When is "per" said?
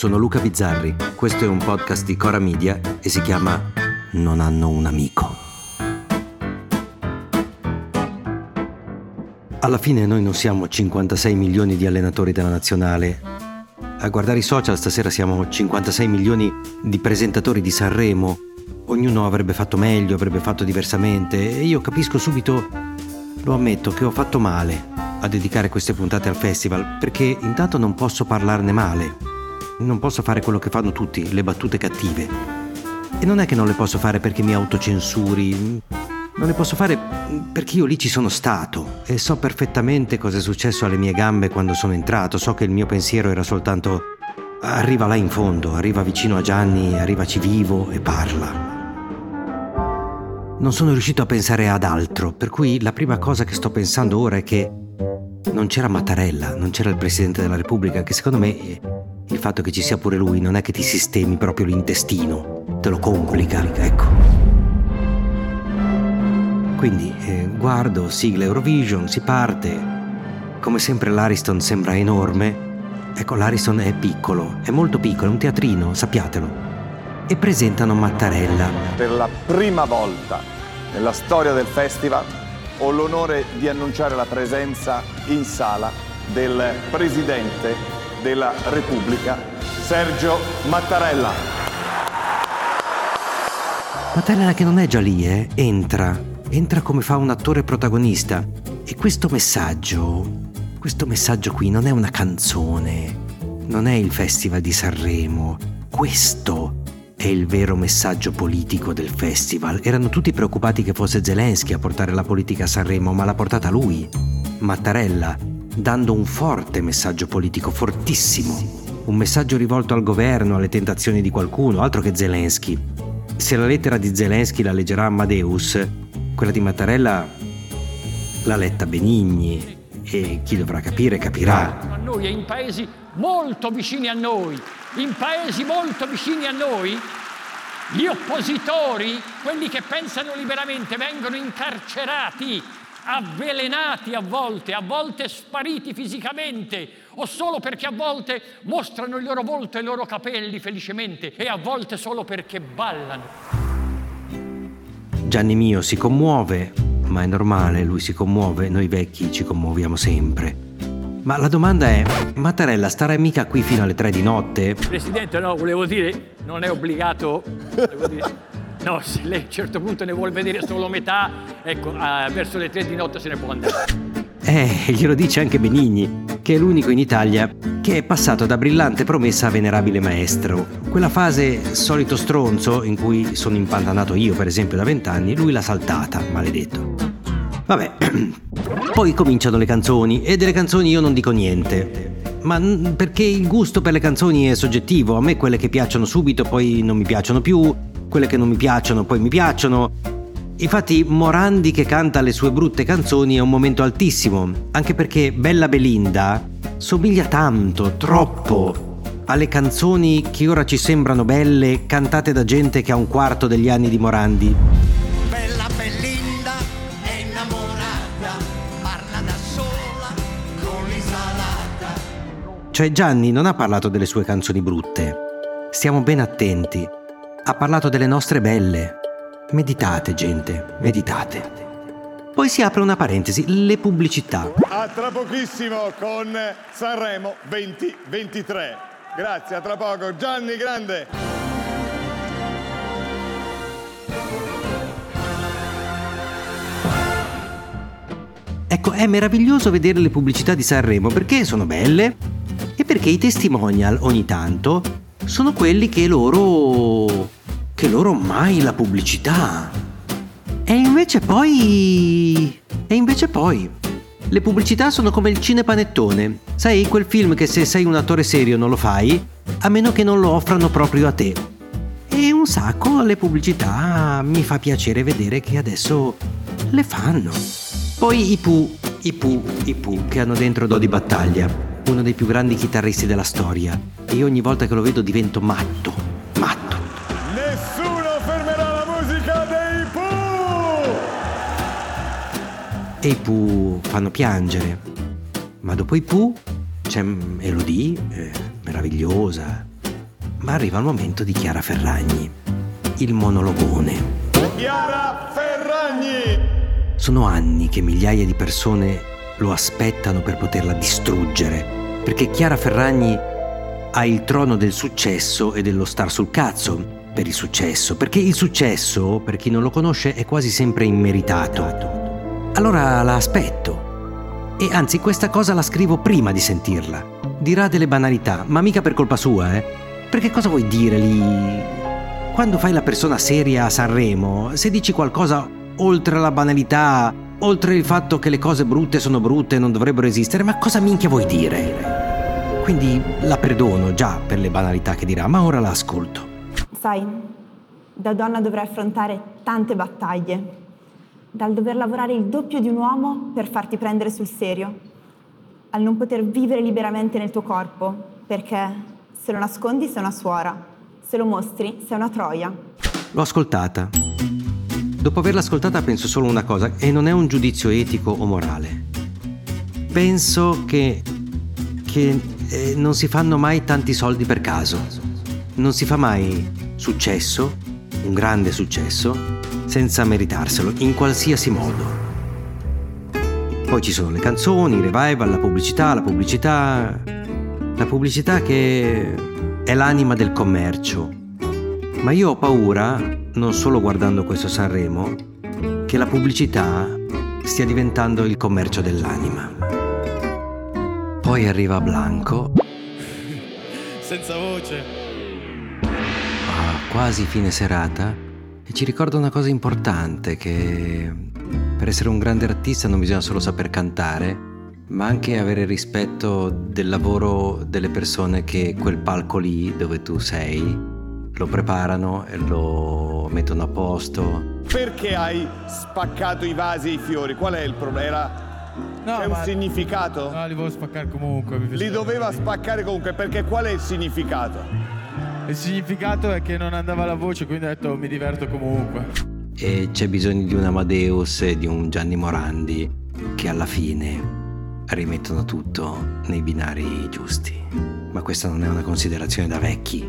52.32-52.50, 78.96-79.10, 184.34-184.46, 193.82-193.92, 310.20-310.36, 317.12-317.26, 319.24-319.36, 328.82-328.94, 344.24-344.38, 353.34-353.48, 374.26-374.42, 411.78-411.88